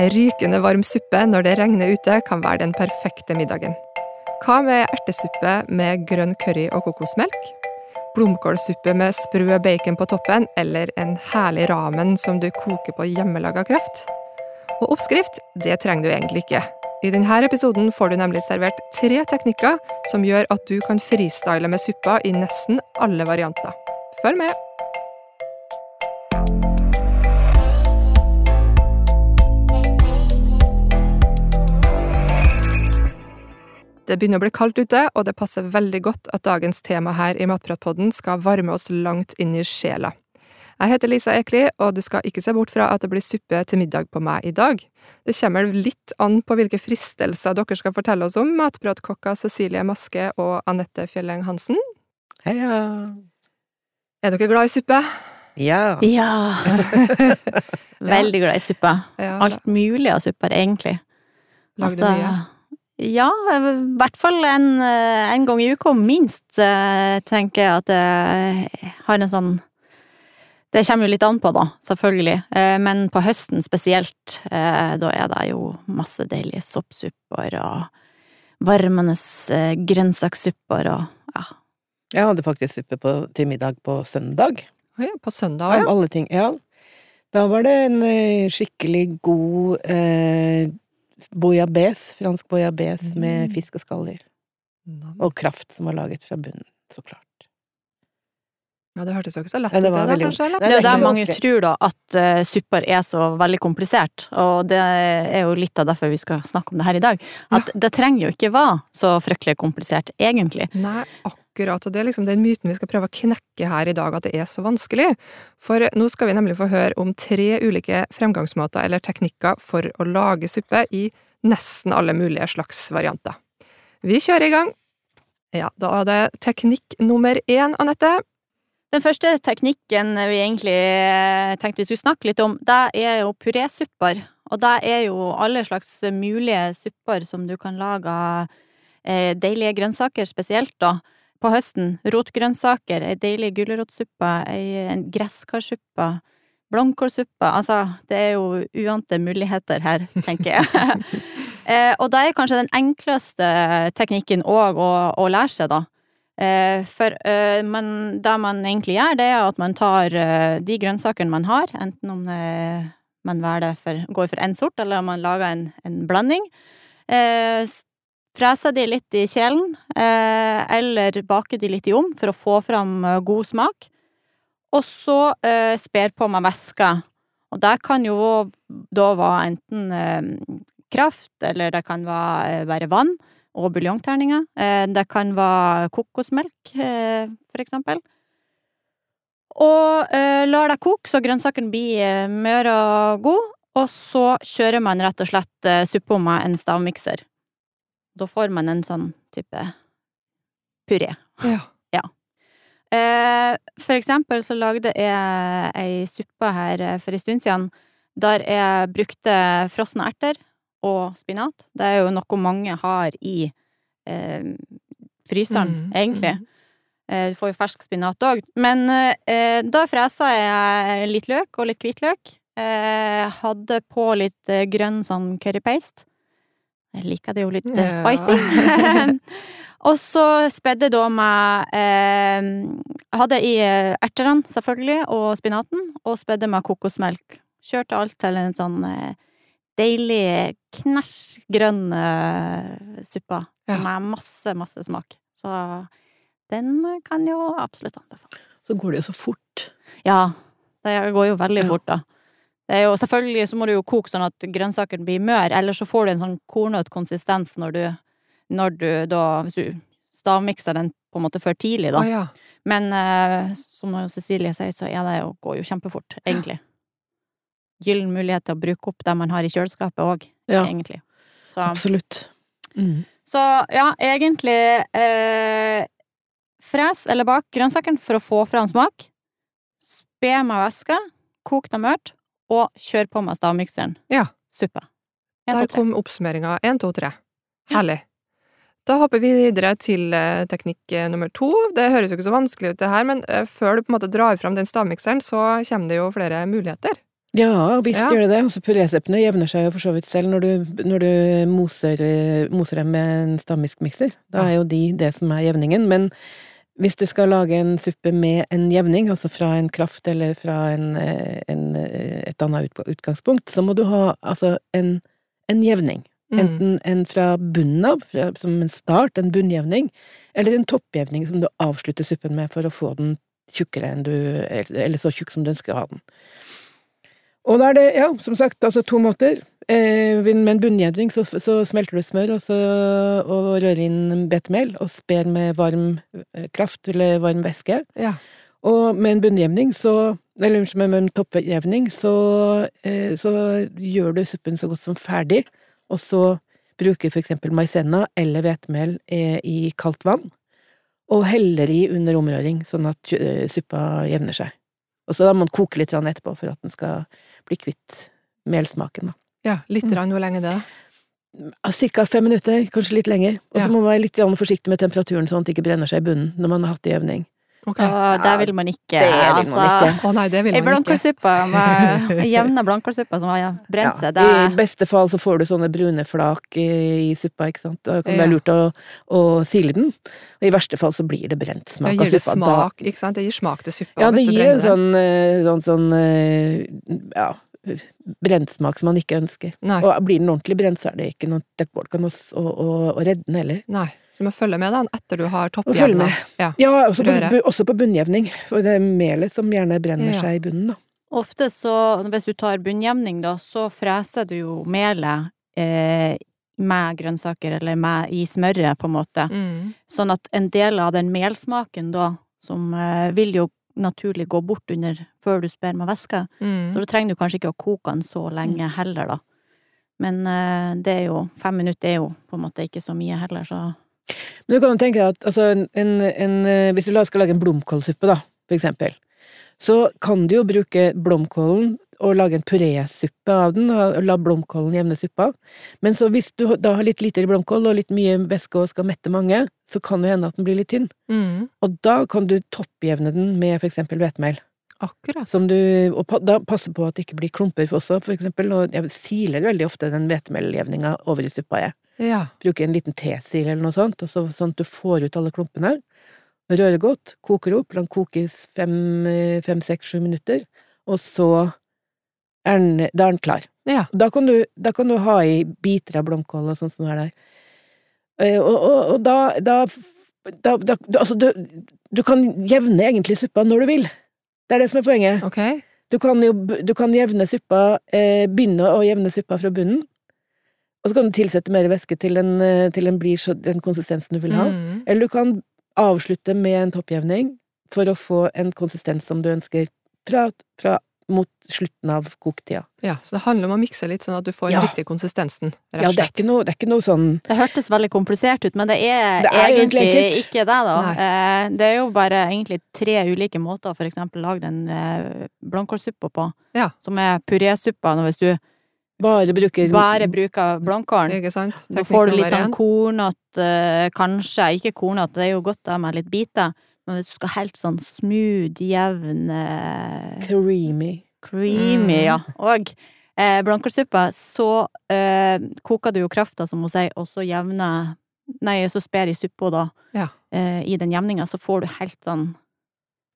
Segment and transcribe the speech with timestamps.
[0.00, 3.74] Ei rykende varm suppe når det regner ute, kan være den perfekte middagen.
[4.40, 7.36] Hva med ertesuppe med grønn curry og kokosmelk?
[8.16, 13.66] Blomkålsuppe med sprø bacon på toppen, eller en herlig ramen som du koker på hjemmelaga
[13.68, 14.06] kraft?
[14.80, 16.64] Og oppskrift, det trenger du egentlig ikke.
[17.04, 19.76] I denne episoden får du nemlig servert tre teknikker
[20.14, 23.76] som gjør at du kan freestyle med suppa i nesten alle varianter.
[24.24, 24.69] Følg med!
[34.10, 37.38] Det begynner å bli kaldt ute, og det passer veldig godt at dagens tema her
[37.38, 40.10] i Matpratpodden skal varme oss langt inn i sjela.
[40.80, 43.60] Jeg heter Lisa Ekli, og du skal ikke se bort fra at det blir suppe
[43.70, 44.82] til middag på meg i dag.
[45.28, 50.32] Det kommer litt an på hvilke fristelser dere skal fortelle oss om, matpratkokka Cecilie Maske
[50.40, 51.78] og Anette Fjelleng Hansen.
[52.42, 52.82] Heia!
[54.26, 55.04] Er dere glad i suppe?
[55.60, 56.00] Ja.
[56.02, 56.32] Ja!
[58.16, 58.96] Veldig glad i suppe.
[59.22, 60.98] Ja, Alt mulig av supper, egentlig.
[61.78, 62.38] Lager du mye?
[63.00, 63.58] Ja, i
[63.96, 69.18] hvert fall en, eh, en gang i uka, minst, eh, tenker jeg at jeg har
[69.18, 69.50] en sånn
[70.70, 75.10] Det kommer jo litt an på, da, selvfølgelig, Eh, men på høsten spesielt, eh, da
[75.10, 77.88] er det jo masse deilige soppsupper og
[78.62, 79.16] varmende
[79.50, 81.44] eh, grønnsakssupper og ja.
[82.12, 84.62] Jeg hadde faktisk suppe på, til middag på søndag,
[84.98, 86.28] ja, på søndag av alle ting.
[86.30, 86.52] Ja.
[87.32, 90.70] Da var det en eh, skikkelig god eh,
[91.30, 93.20] bouillabaisse, fransk bouillabaisse Mm.
[93.20, 94.20] med fisk og skaller.
[94.88, 95.16] Mm.
[95.20, 97.24] Og kraft som var laget fra bunnen, så klart.
[98.98, 100.46] Ja, det hørtes jo ikke så lett ut, det da, kanskje?
[100.48, 100.58] Eller?
[100.58, 104.26] Det er jo er der mange tror da at uh, supper er så veldig komplisert,
[104.32, 107.22] og det er jo litt av derfor vi skal snakke om det her i dag.
[107.54, 110.66] At det trenger jo ikke være så fryktelig komplisert, egentlig.
[110.74, 111.39] Nei, akkurat.
[111.58, 114.24] Og det er liksom den myten vi skal prøve å knekke her i dag, at
[114.24, 115.10] det er så vanskelig.
[115.58, 120.06] For nå skal vi nemlig få høre om tre ulike fremgangsmåter eller teknikker for å
[120.06, 121.08] lage suppe i
[121.42, 123.34] nesten alle mulige slags varianter.
[124.06, 124.72] Vi kjører i gang.
[125.52, 128.20] Ja, da er det teknikk nummer én, Anette.
[128.90, 133.34] Den første teknikken vi egentlig eh, tenkte vi skulle snakke litt om, det er jo
[133.38, 134.22] purésupper.
[134.50, 138.50] Og det er jo alle slags mulige supper som du kan lage av
[139.04, 140.98] eh, deilige grønnsaker, spesielt da.
[141.40, 141.94] På høsten.
[142.12, 146.08] Rotgrønnsaker, ei deilig gulrotsuppe, ei gresskarsuppe,
[146.70, 147.46] blomkålsuppe.
[147.48, 151.00] Altså, det er jo uante muligheter her, tenker jeg.
[151.72, 153.48] eh, og det er kanskje den enkleste
[153.96, 155.84] teknikken òg å, å lære seg, da.
[156.40, 160.78] Eh, for eh, men det man egentlig gjør, det er at man tar eh, de
[160.80, 162.22] grønnsakene man har, enten om
[163.28, 163.42] man
[163.82, 166.46] for, går for én sort, eller om man lager en, en blanding.
[168.36, 172.58] Freser de litt i kjelen, eh, eller baker de litt i om for å få
[172.62, 173.88] fram eh, god smak.
[174.70, 176.92] Og så eh, sper på med væske.
[177.50, 178.16] Og det kan jo
[178.94, 180.60] da være enten
[180.94, 183.10] kraft, eller det kan være, være vann
[183.58, 184.44] og buljongterninger.
[184.94, 187.98] Det kan være kokosmelk, for eksempel.
[189.58, 190.14] Og
[190.46, 193.50] lar det koke så grønnsakene blir eh, mør og god,
[193.82, 197.26] og så kjører man rett og slett suppa med en stavmikser.
[198.20, 199.66] Da får man en sånn type
[200.88, 201.14] puré.
[201.90, 202.04] Ja.
[202.94, 207.64] Eh, for eksempel så lagde jeg ei suppe her for en stund siden,
[208.18, 209.34] der jeg brukte
[209.74, 210.38] frosne erter
[210.86, 211.66] og spinat.
[211.74, 213.48] Det er jo noe mange har i
[214.06, 214.52] eh,
[215.30, 216.34] fryseren, Mm, egentlig.
[216.38, 216.46] mm.
[217.10, 218.42] Eh, Du får jo fersk spinat òg.
[218.56, 218.86] Men
[219.26, 222.36] eh, da fresa jeg litt løk og litt hvitløk.
[222.58, 226.06] Eh, hadde på litt eh, grønn sånn currypaste.
[226.94, 228.00] Jeg liker det jo litt eh, Ja.
[228.00, 228.34] spicy.
[229.88, 232.48] og så spedde da med eh,
[233.16, 237.40] Hadde i eh, ertene, selvfølgelig, og spinaten, og spedde med kokosmelk.
[237.62, 239.14] Kjørte alt til en sånn eh,
[239.78, 241.14] deilig knæsj
[241.52, 243.44] grønn eh, suppe.
[243.70, 243.96] Som Ja.
[243.96, 245.14] er masse, masse smak.
[245.38, 245.48] Så
[246.50, 246.72] den
[247.06, 248.40] kan jo absolutt anbefale.
[248.66, 249.68] Så går det jo så fort.
[250.04, 250.32] Ja,
[250.84, 251.68] det går jo veldig Ja.
[251.70, 252.00] fort, da.
[252.70, 255.80] Det er jo, selvfølgelig så må du jo koke sånn at grønnsakene blir mør, ellers
[255.82, 257.80] så får du en sånn kornøttkonsistens når du,
[258.54, 259.64] når du da Hvis du
[260.14, 262.04] stavmikser den på en måte før tidlig, da.
[262.04, 262.20] Å ja.
[262.70, 266.60] Men eh, som Cecilie sier, så er det jo, går jo kjempefort, egentlig.
[267.82, 271.00] Gyllen mulighet til å bruke opp det man har i kjøleskapet òg, Ja, egentlig.
[271.50, 272.28] Så, absolutt.
[272.78, 273.02] Mm.
[273.26, 273.40] så
[273.74, 274.54] ja, egentlig
[274.94, 275.88] eh,
[276.62, 279.08] Fres eller bak grønnsakene for å få fram smak.
[279.82, 280.94] Spe med væske,
[281.48, 282.12] kok dem mørt,
[282.50, 283.96] og kjør på med stavmikseren.
[284.12, 284.26] Ja.
[284.52, 284.82] Suppe.
[285.48, 286.58] En, Der to, kom oppsummeringa.
[286.66, 287.12] Én, to, tre.
[287.70, 288.00] Herlig.
[288.88, 291.50] Da hopper vi videre til eh, teknikk eh, nummer to.
[291.76, 293.96] Det høres jo ikke så vanskelig ut, det her, men eh, før du på en
[293.98, 296.98] måte drar fram den stavmikseren, så kommer det jo flere muligheter.
[297.36, 298.08] Ja, visst Ja.
[298.10, 298.38] gjør det det.
[298.42, 301.10] Altså, Purésuppene jevner seg jo for så vidt selv når du, når du
[301.52, 302.00] moser,
[302.50, 304.16] moser dem med en stavmiksmikser.
[304.34, 305.86] Da er jo de det som er jevningen.
[305.86, 306.08] Men
[306.80, 310.72] hvis du skal lage en suppe med en jevning, altså fra en kraft eller fra
[310.72, 315.00] en, eh, en, eh, et annet utgangspunkt, så må du ha altså en,
[315.48, 316.04] en jevning.
[316.32, 316.38] Mm.
[316.38, 319.90] Enten en fra bunnen av, fra, som en start, en bunnjevning,
[320.34, 323.18] eller en toppjevning som du avslutter suppen med for å få den
[323.50, 326.00] tjukkere enn du Eller eller så tjukk som du ønsker å ha den.
[327.50, 329.42] Og da er det, ja, som sagt, altså to måter.
[329.70, 332.56] Eh, med en bunnjevning så, så smelter du smør, og så
[333.22, 336.00] og rører inn betemel, og sper med varm
[336.34, 337.84] eh, kraft eller varm væske.
[338.00, 338.16] Ja.
[338.66, 342.10] Og med en bunnjevning så Eller unnskyld, med en toppjevning så,
[342.82, 343.30] eh, så
[343.76, 345.42] gjør du suppen så godt som ferdig,
[345.92, 346.38] og så
[346.80, 350.30] bruker for eksempel maisenna eller hvetemel eh, i kaldt vann,
[351.12, 354.56] og heller i under omrøring, sånn at eh, suppa jevner seg.
[355.12, 357.04] Og så da må den koke litt etterpå for at den skal
[357.44, 358.08] bli kvitt
[358.48, 359.19] melsmaken, da.
[359.44, 359.94] Ja, litt Mm.
[359.96, 360.62] rann, hvor lenge det.
[361.70, 363.38] Cirka fem minutter, kanskje litt lenger.
[363.54, 363.68] Og så Ja.
[363.68, 366.32] må man være litt forsiktig med temperaturen, sånn at det ikke brenner seg i bunnen
[366.36, 367.26] når man har hatt det i jevning.
[367.68, 367.84] Okay.
[367.86, 368.88] Og det vil man ikke.
[368.88, 370.00] Det vil man ikke.
[370.08, 370.98] Å nei, det vil Ei man ikke.
[372.16, 375.68] med jevna blomkålsuppe som har brent seg, det I beste fall så får du sånne
[375.70, 377.78] brune flak i, i suppa, ikke sant.
[377.84, 378.72] Da kan det være lurt å,
[379.12, 379.92] å sile den.
[380.40, 382.38] Og i verste fall så blir det brent smak av suppa.
[382.40, 383.14] Da- ikke sant?
[383.20, 384.64] Det gir smak til suppa Ja, det gir en den.
[384.64, 386.66] sånn, eh, sånn, sånn eh,
[387.14, 387.34] ja,
[388.24, 389.54] brentsmak som man ikke ønsker.
[389.66, 389.80] Nei.
[389.84, 392.12] Og blir den ordentlig brent, så er det ikke noe Det går ikke an å,
[392.40, 392.68] å, å,
[393.00, 393.60] redde den heller.
[393.70, 393.88] Nei.
[394.12, 396.08] Så du må følge med da, etter du har Og toppjevna.
[396.40, 396.52] Ja.
[396.60, 398.30] Ja, også på, også på bunnjevning.
[398.48, 400.22] For det er melet som gjerne brenner Ja.
[400.24, 400.80] seg i bunnen, da.
[401.10, 401.74] Ofte så,
[402.06, 406.14] hvis du tar bunnjevning, da, så freser du jo melet eh,
[406.60, 409.26] med grønnsaker, eller med, i smøret, på en måte.
[409.32, 409.72] Mm.
[409.90, 412.12] Sånn at en del av den melsmaken da,
[412.46, 416.72] som eh, vil jo naturlig gå bort under før du sper med væske, Mm.
[416.74, 419.18] så da trenger du kanskje ikke å koke den så lenge heller, da.
[420.00, 423.18] Men eh, det er jo Fem minutter er jo på en måte ikke så mye
[423.20, 423.74] heller, så
[424.48, 427.20] Men du kan jo tenke deg at altså, en, en, en, eh, hvis du skal
[427.20, 428.16] lage en blomkålsuppe, da,
[428.48, 428.94] for eksempel,
[429.60, 434.76] så kan du jo bruke blomkålen og lage en purésuppe av den, og la blomkålen
[434.78, 435.30] jevne suppa.
[435.84, 438.88] Men så hvis du da har litt lite blomkål og litt mye væske og skal
[438.88, 440.88] mette mange, så kan det hende at den blir litt tynn.
[441.12, 441.50] Mm.
[441.62, 444.40] Og da kan du toppjevne den med for eksempel hvetemel.
[444.80, 445.28] Akkurat.
[445.28, 445.56] Som du,
[445.92, 448.48] og pa, da passe på at det ikke blir klumper også, for eksempel.
[448.56, 451.76] Og jeg siler veldig ofte den hvetemeljevninga over i suppa, jeg.
[452.00, 452.22] Ja.
[452.40, 455.76] Bruker en liten tesil eller noe sånt, så, sånn at du får ut alle klumpene.
[456.50, 458.72] Rører godt, koker opp, la den kokes fem,
[459.44, 460.40] fem, seks, sju minutter,
[460.88, 461.28] og så
[462.50, 463.46] er den, da er den klar.
[463.68, 463.84] Ja.
[463.92, 467.04] Da kan du, da kan du ha i biter av blomkål og sånt som er
[467.04, 467.10] der.
[468.20, 469.64] Eh, Og, og, og da, da,
[470.44, 471.30] da, Altså, du,
[471.90, 473.88] du kan jevne egentlig suppa når du vil.
[474.48, 475.24] Det er det som er poenget.
[475.24, 475.60] Okay.
[475.90, 479.82] Du kan jo du kan jevne suppa, eh, begynne å jevne suppa fra bunnen,
[480.80, 483.60] og så kan du tilsette mer væske til den, eh, til den blir så, den
[483.60, 484.48] konsistensen du vil ha.
[484.48, 484.82] Mm.
[484.86, 485.42] Eller du kan
[485.76, 487.34] avslutte med en toppjevning
[487.72, 489.68] for å få en konsistens som du ønsker
[490.08, 490.30] fra,
[490.60, 490.78] fra
[491.10, 492.62] mot slutten av koketida.
[492.82, 494.60] Ja, så det handler om å mikse litt, sånn at du får Ja.
[494.60, 497.36] den riktige konsistensen, rett Ja, det er ikke noe, det er ikke noe sånn Det
[497.36, 500.76] hørtes veldig komplisert ut, men det er, Det er egentlig egentlig ikke det, da.
[500.82, 500.94] Nei.
[500.94, 505.26] Eh, Det er jo bare egentlig tre ulike måter å for eksempel lage den eh,
[505.44, 506.70] blomkålsuppa på, Ja.
[506.78, 507.96] som er purésuppa.
[508.06, 508.38] Hvis du
[509.00, 511.54] bare bruker bare bruker blomkålen, Ikke sant?
[511.70, 514.60] da får du litt sånn kornete, eh, kanskje.
[514.60, 516.52] Ikke kornete, det er jo godt da med litt biter,
[516.86, 521.04] men hvis du skal helt sånn smooth, jevn eh, creamy.
[521.22, 522.04] Creamy, Mm.
[522.04, 522.18] ja.
[522.38, 522.72] Og
[523.16, 527.96] eh, blomkålsuppe, så eh, koker du jo krafta, som hun sier, og så jevner
[528.40, 530.06] Nei, så sper i suppa, da, Ja.
[530.32, 532.36] eh, i den jevninga, så får du helt sånn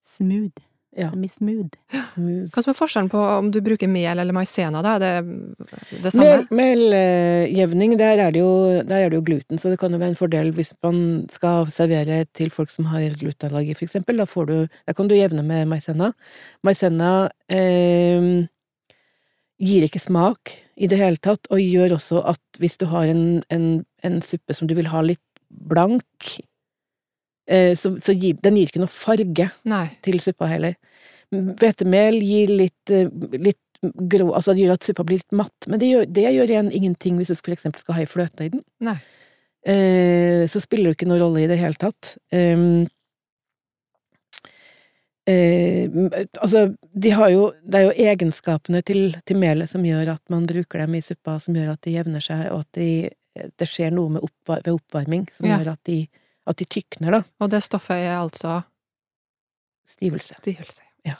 [0.03, 0.59] smooth.
[0.97, 1.09] Ja.
[1.19, 1.75] Miss Mood.
[2.15, 2.51] Smooth.
[2.55, 4.95] Hva som er forskjellen på om du bruker mel eller maisena, da?
[4.95, 6.45] Er det det samme?
[6.55, 8.53] Mel, meljevning, der er, det jo,
[8.87, 10.99] der er det jo gluten, så det kan jo være en fordel hvis man
[11.35, 14.23] skal servere til folk som har glutenallergi, for eksempel.
[14.23, 16.13] Da, får du, da kan du jevne med maisena.
[16.67, 17.13] Maisena
[17.51, 18.31] eh,
[19.59, 23.43] gir ikke smak i det hele tatt, og gjør også at hvis du har en,
[23.55, 23.69] en,
[24.07, 26.49] en suppe som du vil ha litt blank, eh,
[27.77, 29.87] så, så gir den gir ikke noe farge Nei.
[30.05, 30.75] til suppa heller.
[31.35, 35.81] Hvetemel gir litt, eh, litt grå Altså det gjør at suppa blir litt matt, men
[35.83, 38.53] det gjør, det gjør igjen ingenting hvis du for eksempel skal ha i fløte i
[38.55, 38.63] den.
[38.81, 38.97] Nei.
[39.67, 42.15] Eh, så spiller det ikke noen rolle i det hele tatt.
[42.33, 42.87] Um,
[45.27, 45.89] eh,
[46.41, 50.47] altså, de har jo Det er jo egenskapene til, til melet som gjør at man
[50.49, 52.91] bruker dem i suppa, som gjør at de jevner seg, og at de,
[53.59, 55.59] det skjer noe med oppvar ved oppvarming som Ja.
[55.59, 55.99] gjør at de,
[56.47, 57.23] at de tykner, da.
[57.41, 58.63] Og det stoffet er altså
[59.89, 60.35] Stivelse.
[60.41, 60.83] stivelse.
[61.05, 61.19] Ja.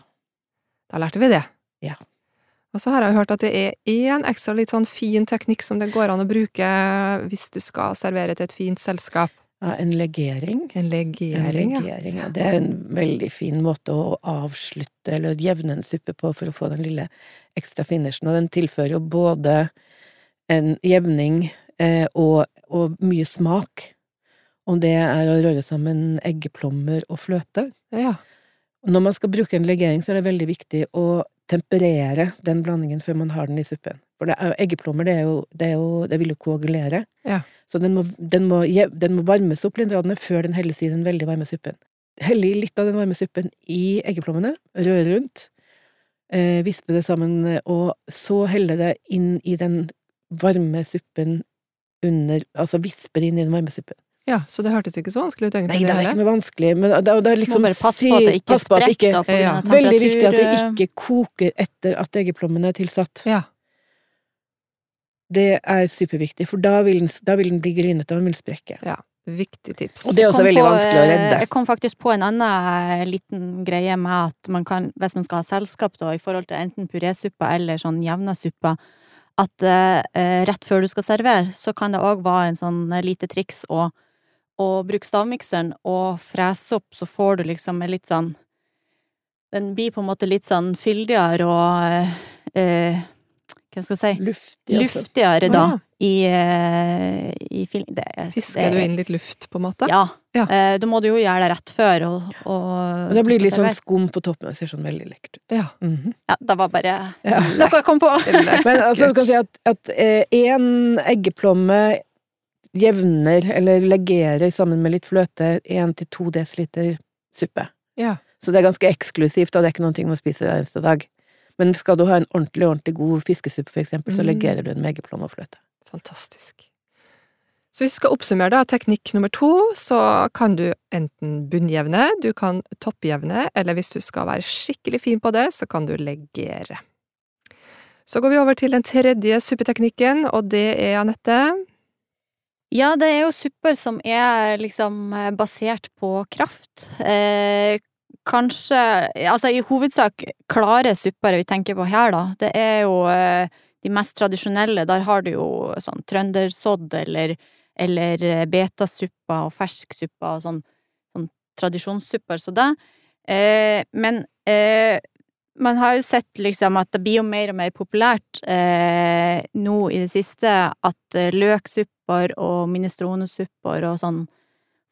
[0.91, 1.43] Da lærte vi det.
[1.85, 1.97] Ja.
[2.75, 5.79] Og så har jeg hørt at det er én ekstra litt sånn fin teknikk som
[5.79, 6.69] det går an å bruke
[7.29, 9.31] hvis du skal servere til et fint selskap.
[9.63, 10.65] Ja, en legering.
[10.75, 11.99] En En legering, ja.
[12.03, 12.29] ja.
[12.29, 16.53] Det er en veldig fin måte å avslutte eller jevne en suppe på for å
[16.57, 17.07] få den lille
[17.57, 19.71] ekstra finishen, og den tilfører jo både
[20.51, 21.47] en jevning
[21.79, 23.95] eh, og, og mye smak.
[24.65, 27.69] Om det er å røre sammen eggeplommer og fløte.
[27.93, 28.15] Ja.
[28.89, 33.03] Når man skal bruke en legering, så er det veldig viktig å temperere den blandingen
[33.05, 34.01] før man har den i suppen.
[34.19, 37.03] For det er, eggeplommer, det, er jo, det, er jo, det vil jo koagulere.
[37.29, 37.43] Ja.
[37.71, 41.05] Så den må, den, må, den må varmes opp lindradene før den helles i den
[41.07, 41.77] veldig varme suppen.
[42.23, 44.55] Hell i litt av den varme suppen i eggeplommene,
[44.87, 45.49] rør rundt,
[46.33, 49.89] eh, vispe det sammen, og så helle det inn i den
[50.31, 51.43] varme suppen
[52.05, 53.97] under Altså vispe det inn i den varme suppen.
[54.25, 55.83] Ja, så det hørtes ikke så vanskelig ut egentlig.
[55.83, 58.25] Nei, det er ikke noe vanskelig, men det, det er liksom bare passe på at
[58.25, 59.25] det ikke pass på at det ikke sprekker.
[59.27, 59.57] på grunn Ja.
[59.75, 63.25] Veldig viktig at det ikke koker etter at eggeplommene er tilsatt.
[63.29, 63.43] Ja.
[65.35, 68.39] Det er superviktig, for da vil den, da vil den bli grynete og den vil
[68.39, 68.79] sprekke.
[69.25, 70.03] Viktig tips.
[70.09, 71.37] Og det er også veldig på, vanskelig å redde.
[71.41, 75.25] Jeg kom faktisk på en annen eh, liten greie med at man kan, hvis man
[75.25, 78.75] skal ha selskap da, i forhold til enten purésuppa eller sånn jevna suppa,
[79.41, 83.05] at eh, rett før du skal servere, så kan det òg være en sånn eh,
[83.05, 83.89] lite triks å,
[84.61, 88.35] å bruke stavmikseren og frese opp, så får du liksom en litt sånn
[89.55, 92.15] Den blir på en måte litt sånn fyldigere og eh,
[92.59, 93.03] eh,
[93.75, 94.25] Hva skal jeg si?
[94.27, 94.79] Luftig.
[94.81, 95.79] Luftigere, da, ja.
[95.99, 97.65] i, eh, i.
[97.71, 99.91] Det, Fisker du inn litt luft, på en måte?
[99.91, 100.07] ja.
[100.35, 100.49] Ja.
[100.51, 102.63] Eh, da må du jo gjøre det rett før, og, og
[103.11, 105.55] Og det blir litt sånn skum på toppen, og ser sånn veldig lekkert ut.
[105.55, 105.69] Ja.
[105.79, 106.11] Mhm.
[106.27, 107.39] Ja, det var bare Ja.
[107.55, 108.11] noe jeg kom på.
[108.67, 109.61] Men altså, du kan si at,
[110.35, 111.79] én eh, eggeplomme
[112.75, 116.97] jevner, eller legerer sammen med litt fløte, én til to desiliter
[117.37, 117.69] suppe.
[117.97, 118.17] Ja.
[118.45, 121.07] Så det er ganske eksklusivt, og det er ikke noe man spiser hver eneste dag.
[121.59, 124.27] Men skal du ha en ordentlig, ordentlig god fiskesuppe, for eksempel, så Mm.
[124.33, 125.59] legerer du den med eggeplomme og fløte.
[125.87, 126.69] Fantastisk.
[127.73, 132.33] Så hvis vi skal oppsummere da, teknikk nummer to, så kan du enten bunnjevne, du
[132.33, 136.79] kan toppjevne, eller hvis du skal være skikkelig fin på det, så kan du legere.
[138.07, 141.67] Så går vi over til den tredje suppeteknikken, og det er Anette.
[142.75, 146.89] Ja, det er jo supper som er liksom basert på kraft.
[146.99, 147.79] Eh,
[148.27, 148.81] kanskje
[149.31, 152.25] Altså i hovedsak klare supper vi tenker på her, da.
[152.41, 153.47] Det er jo eh,
[153.85, 154.87] de mest tradisjonelle.
[154.91, 155.47] Der har du jo
[155.79, 157.37] sånn trøndersodd eller,
[157.79, 160.61] eller eh, betasupper og fersksupper og sånn,
[161.15, 162.69] sånn tradisjonssupper så det.
[163.31, 164.99] Eh, men eh,
[165.61, 169.79] man har jo sett liksom at det blir jo mer og mer populært eh, nå
[169.91, 174.25] i det siste at eh, løksupper og minestronesupper og sånn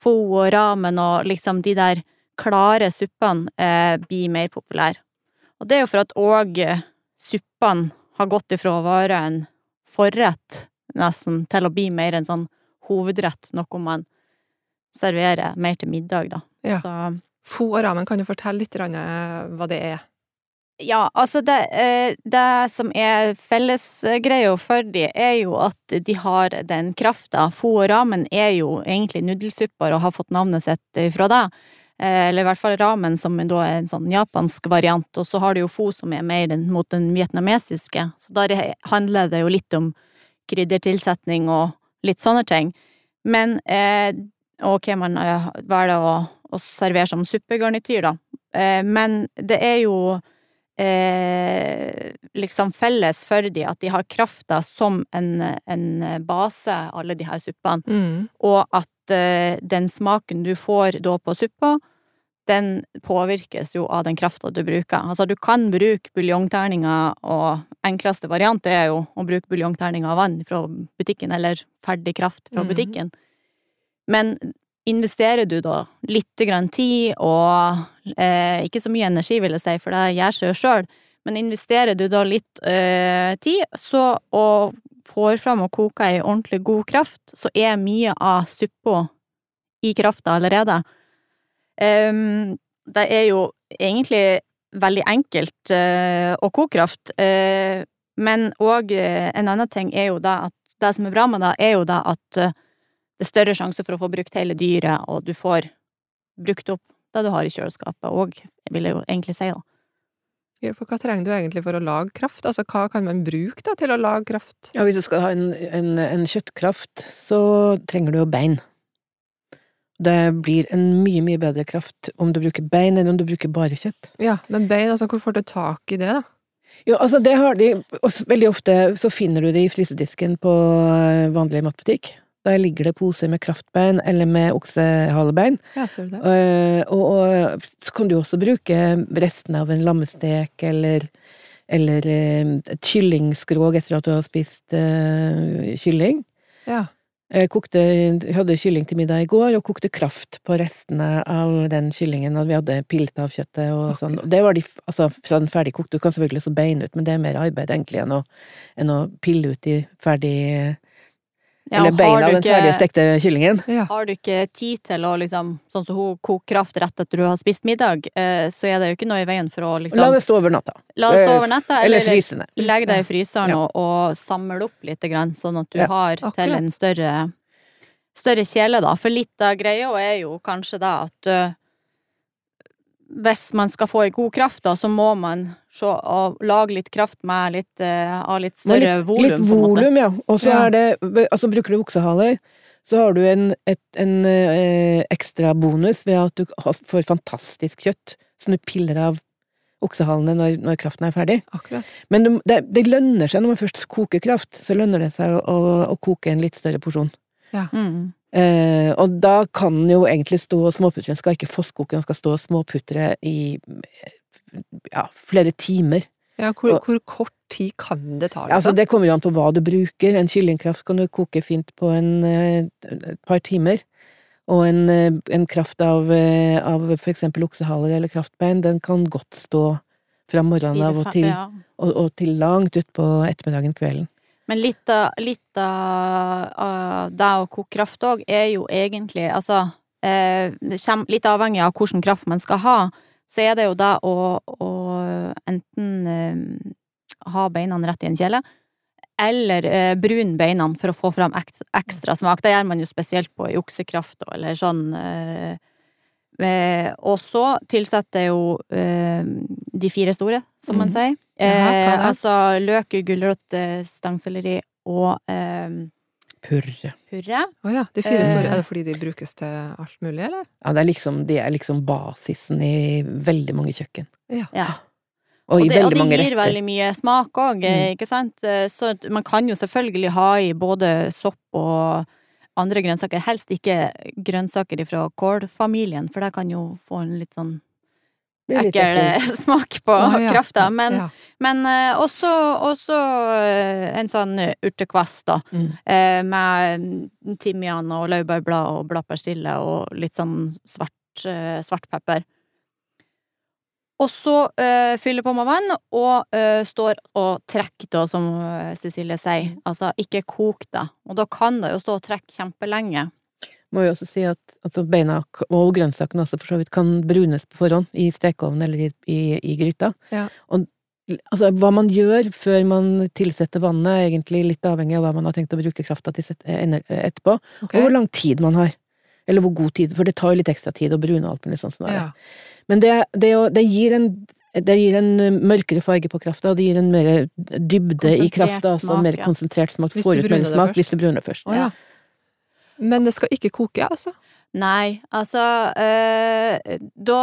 [0.03, 2.03] fo og ramen og liksom de der
[2.39, 5.03] klare suppene eh, blir mer populære.
[5.63, 6.63] Og det er jo for at òg
[7.23, 9.43] suppene har gått ifra å være en
[9.87, 10.65] forrett,
[10.99, 12.47] nesten, til å bli mer en sånn
[12.89, 14.07] hovedrett, noe man
[14.93, 16.43] serverer mer til middag, da.
[16.67, 16.81] Ja.
[16.83, 16.95] Så
[17.43, 20.03] Fo og ramen, kan du fortelle litt eh, hva det er?
[20.83, 26.57] Ja, altså det, eh, det som er fellesgreia for de, er jo at de har
[26.67, 27.51] den krafta.
[27.55, 31.45] Fo og ramen er jo egentlig nudelsupper og har fått navnet sitt fra det.
[32.03, 35.39] Eh, Eller i hvert fall ramen, som da er en sånn japansk variant, og så
[35.39, 38.11] har du jo fo som er mer mot den vietnamesiske.
[38.19, 38.49] Så da
[38.91, 39.93] handler det jo litt om
[40.51, 42.75] kryddertilsetning og litt sånne ting.
[43.25, 44.29] Men ok,
[44.63, 48.17] Og hva man eh, velger å, å servere som suppegarnityr, da.
[48.55, 50.21] Eh, men det er jo
[50.83, 55.31] eh, liksom felles for de at de har krafta som en,
[55.67, 55.87] en
[56.27, 58.29] base, alle de her suppene, Mm.
[58.43, 61.77] og at eh, den smaken du får da på suppa,
[62.51, 64.99] den påvirkes jo av den krafta du bruker.
[64.99, 70.41] Altså, du kan bruke buljongterninger, og enkleste variant er jo å bruke buljongterninger av vann
[70.49, 70.65] fra
[70.99, 73.13] butikken, eller ferdig kraft fra butikken.
[73.13, 73.13] butikken.
[74.11, 74.35] Men
[74.89, 79.77] investerer du da litt grann tid og eh, ikke så mye energi, vil jeg si,
[79.83, 80.89] for det gjør seg jo sjøl,
[81.27, 84.75] men investerer du da litt eh, tid, så og
[85.07, 89.07] får fram og koker ei ordentlig god kraft, så er mye av suppa
[89.83, 90.79] i krafta allerede.
[91.83, 92.55] Um,
[92.87, 93.41] det er jo
[93.75, 94.43] egentlig
[94.79, 97.83] veldig enkelt uh, å koke kraft, uh,
[98.23, 101.53] men òg en annen ting er jo det at det som er bra med det,
[101.59, 102.55] er jo det at eh,
[103.23, 105.69] det er større sjanse for å få brukt hele dyret, og du får
[106.43, 106.83] brukt opp
[107.15, 108.35] det du har i kjøleskapet òg,
[108.73, 109.61] vil jeg jo egentlig si, da.
[110.63, 112.45] Ja, For hva trenger du egentlig for å lage kraft?
[112.47, 114.71] Altså, hva kan man bruke da til å lage kraft?
[114.75, 117.41] Ja, hvis du skal ha en, en, en kjøttkraft, så
[117.91, 118.61] trenger du jo bein.
[120.03, 123.51] Det blir en mye, mye bedre kraft om du bruker bein enn om du bruker
[123.55, 124.13] bare kjøtt.
[124.23, 126.23] Ja, men bein, altså, hvor får du tak i det, da?
[126.89, 130.53] Jo, altså det har de også, Veldig ofte så finner du det i frysedisken på
[130.95, 132.15] eh, vanlig matbutikk.
[132.47, 135.61] Der ligger det poser med kraftbein eller med oksehalebein.
[135.77, 136.23] Ja, ser du det?
[136.25, 138.81] Uh, og, og så kan du også bruke
[139.23, 141.07] restene av en lammestek eller
[141.73, 146.19] eller eh, et kyllingskrog etter at du har spist uh, kylling.
[146.69, 146.87] Ja.
[147.33, 147.81] Jeg kokte,
[148.37, 152.51] hadde kylling til middag i går, og kokte kraft på restene av den kyllingen, og
[152.51, 154.19] vi hadde pilt av kjøttet og sånn.
[154.29, 157.09] Det var de, altså, fra den ferdig kokte, du kan selvfølgelig også beine ut, men
[157.09, 158.21] det er mer arbeid egentlig enn å,
[158.77, 160.37] enn å pille ut de ferdig
[161.71, 163.61] Ja, Eller beina av den ferdigstekte stekte kyllingen.
[163.71, 163.85] ja.
[163.89, 167.23] Har du ikke tid til å liksom, sånn som hun koker kraft rett etter du
[167.25, 169.85] har spist middag, eh, så er det jo ikke noe i veien for å La
[169.87, 170.75] liksom det stå over natta.
[170.97, 172.51] La det stå over natta, Eller eller, fryse ned.
[172.57, 173.61] Legg deg i fryseren Ja.
[173.63, 177.33] og, og samle opp litt, grann, sånn at du Ja, har til en større,
[178.15, 178.95] større kjele, da.
[178.99, 181.39] For litt av greia er jo kanskje da at ø,
[183.13, 186.91] hvis man skal få ei god kraft, da, så må man se, og lage litt
[186.95, 190.11] kraft med litt, uh, av litt større litt, volum, Litt volum, ja.
[190.27, 190.67] Og så Ja.
[190.67, 190.85] er det
[191.31, 192.39] Altså, bruker du oksehaler,
[192.89, 196.47] så har du en, et, en eh, ekstra bonus ved at du
[196.89, 199.21] får fantastisk kjøtt som du piller av
[199.83, 201.37] oksehalene når, når kraften er ferdig.
[201.55, 201.87] Akkurat.
[202.11, 205.35] Men det, det, det lønner seg, når man først koker kraft, så lønner det seg
[205.35, 207.11] å, å, å koke en litt større porsjon.
[207.55, 207.69] Ja.
[207.75, 208.13] Mm.
[208.33, 212.41] Eh, og da kan jo egentlig stå den skal ikke fosskoke, den skal stå og
[212.41, 213.59] småputre i
[214.93, 216.07] ja, flere timer.
[216.39, 218.57] Ja, hvor, Og- hvor kort tid kan det ta, Liksom?
[218.57, 218.77] altså liksom?
[218.77, 220.17] det kommer jo an på hva du bruker.
[220.17, 223.83] En kyllingkraft kan du koke fint på en, eh, et par timer.
[224.49, 229.31] Og en, eh, en kraft av, av for eksempel oksehaler eller kraftbein, den kan godt
[229.31, 229.79] stå
[230.29, 231.27] fra morgenen av og til,
[231.79, 234.09] og, og til langt utpå ettermiddagen kvelden.
[234.53, 239.63] Men litt av, litt av, det å koke kraft òg er jo egentlig Altså,
[240.05, 240.53] eh,
[241.09, 242.75] litt avhengig av hvilken kraft man skal ha,
[243.25, 244.13] så er det jo det å,
[244.45, 244.69] å
[245.49, 246.69] enten eh,
[247.33, 248.43] ha beina rett i en kjele,
[249.25, 252.45] eller eh, brune beina for å få fram ekstra smak.
[252.45, 254.91] Det gjør man jo spesielt på i oksekraft, eller sånn.
[254.93, 255.57] Eh,
[256.41, 259.23] og så tilsetter jeg jo eh,
[259.75, 260.93] de fire store, som man Mhm.
[260.93, 261.17] sier.
[261.39, 265.69] Jaha, Eh, altså løk, gulrot, eh, stangselleri og eh,
[266.43, 266.93] Purre.
[267.11, 267.45] purre.
[267.65, 268.47] Å ja, de fire store.
[268.47, 268.53] Eh.
[268.53, 269.47] Er det fordi de brukes til
[269.79, 270.45] alt mulig, eller?
[270.65, 274.07] Ja, det er liksom, det er liksom basisen i veldig mange kjøkken.
[274.31, 274.47] Ja.
[275.49, 277.97] Og, i det, og det gir veldig mye smak òg, Mm.
[277.97, 278.43] ikke sant?
[278.45, 282.07] Eh, Så man kan jo selvfølgelig ha i både sopp og
[282.61, 283.23] andre grønnsaker.
[283.27, 287.61] Helst ikke grønnsaker fra kålfamilien, for det kan jo få en litt sånn
[288.53, 290.33] ekkel eh, smak på ah, ja.
[290.33, 290.71] krafta.
[290.71, 291.09] Men, ja.
[291.39, 292.31] men eh, også,
[292.73, 292.99] også
[293.39, 295.41] eh, en sånn urtekvast, da.
[295.53, 295.71] Mm.
[296.29, 301.25] med timian og laurbærblad og bladpersille og litt sånn svart,
[301.67, 302.25] svartpepper.
[304.03, 308.73] Og så eh, fyller på med vann, og eh, står og trekker da, som eh,
[308.81, 309.53] Cecilie sier.
[309.69, 310.89] Altså, ikke kok da.
[311.07, 313.07] Og da kan det jo stå og trekke kjempelenge.
[313.73, 317.47] Må jo også si at altså, beina og grønnsakene også for så vidt kan brunes
[317.49, 319.93] på forhånd i stekeovnen eller i, i, i gryta.
[320.13, 320.27] Ja.
[320.53, 320.67] Og
[321.31, 325.31] altså, hva man gjør før man tilsetter vannet, er egentlig litt avhengig av hva man
[325.31, 327.79] har tenkt å bruke krafta til etterpå, okay.
[327.79, 328.75] og hvor lang tid man har.
[329.31, 331.61] Eller hvor god tid, for det tar jo litt ekstra tid å brune alt mulig
[331.61, 331.99] sånn som det er.
[332.01, 332.55] Ja.
[332.71, 334.09] Men det, det, det gir en
[334.53, 337.07] det gir en uh, mørkere farge på krafta, og det gir en mer
[337.41, 339.25] dybde i krafta, altså mer ja.
[339.25, 339.95] konsentrert smak.
[339.97, 341.47] Hvis Får ut mer smak hvis du bruner det først.
[341.49, 341.71] Oh, ja.
[342.83, 344.13] Men det skal ikke koke, altså?
[344.53, 345.41] Nei, altså
[345.81, 347.21] øh, Da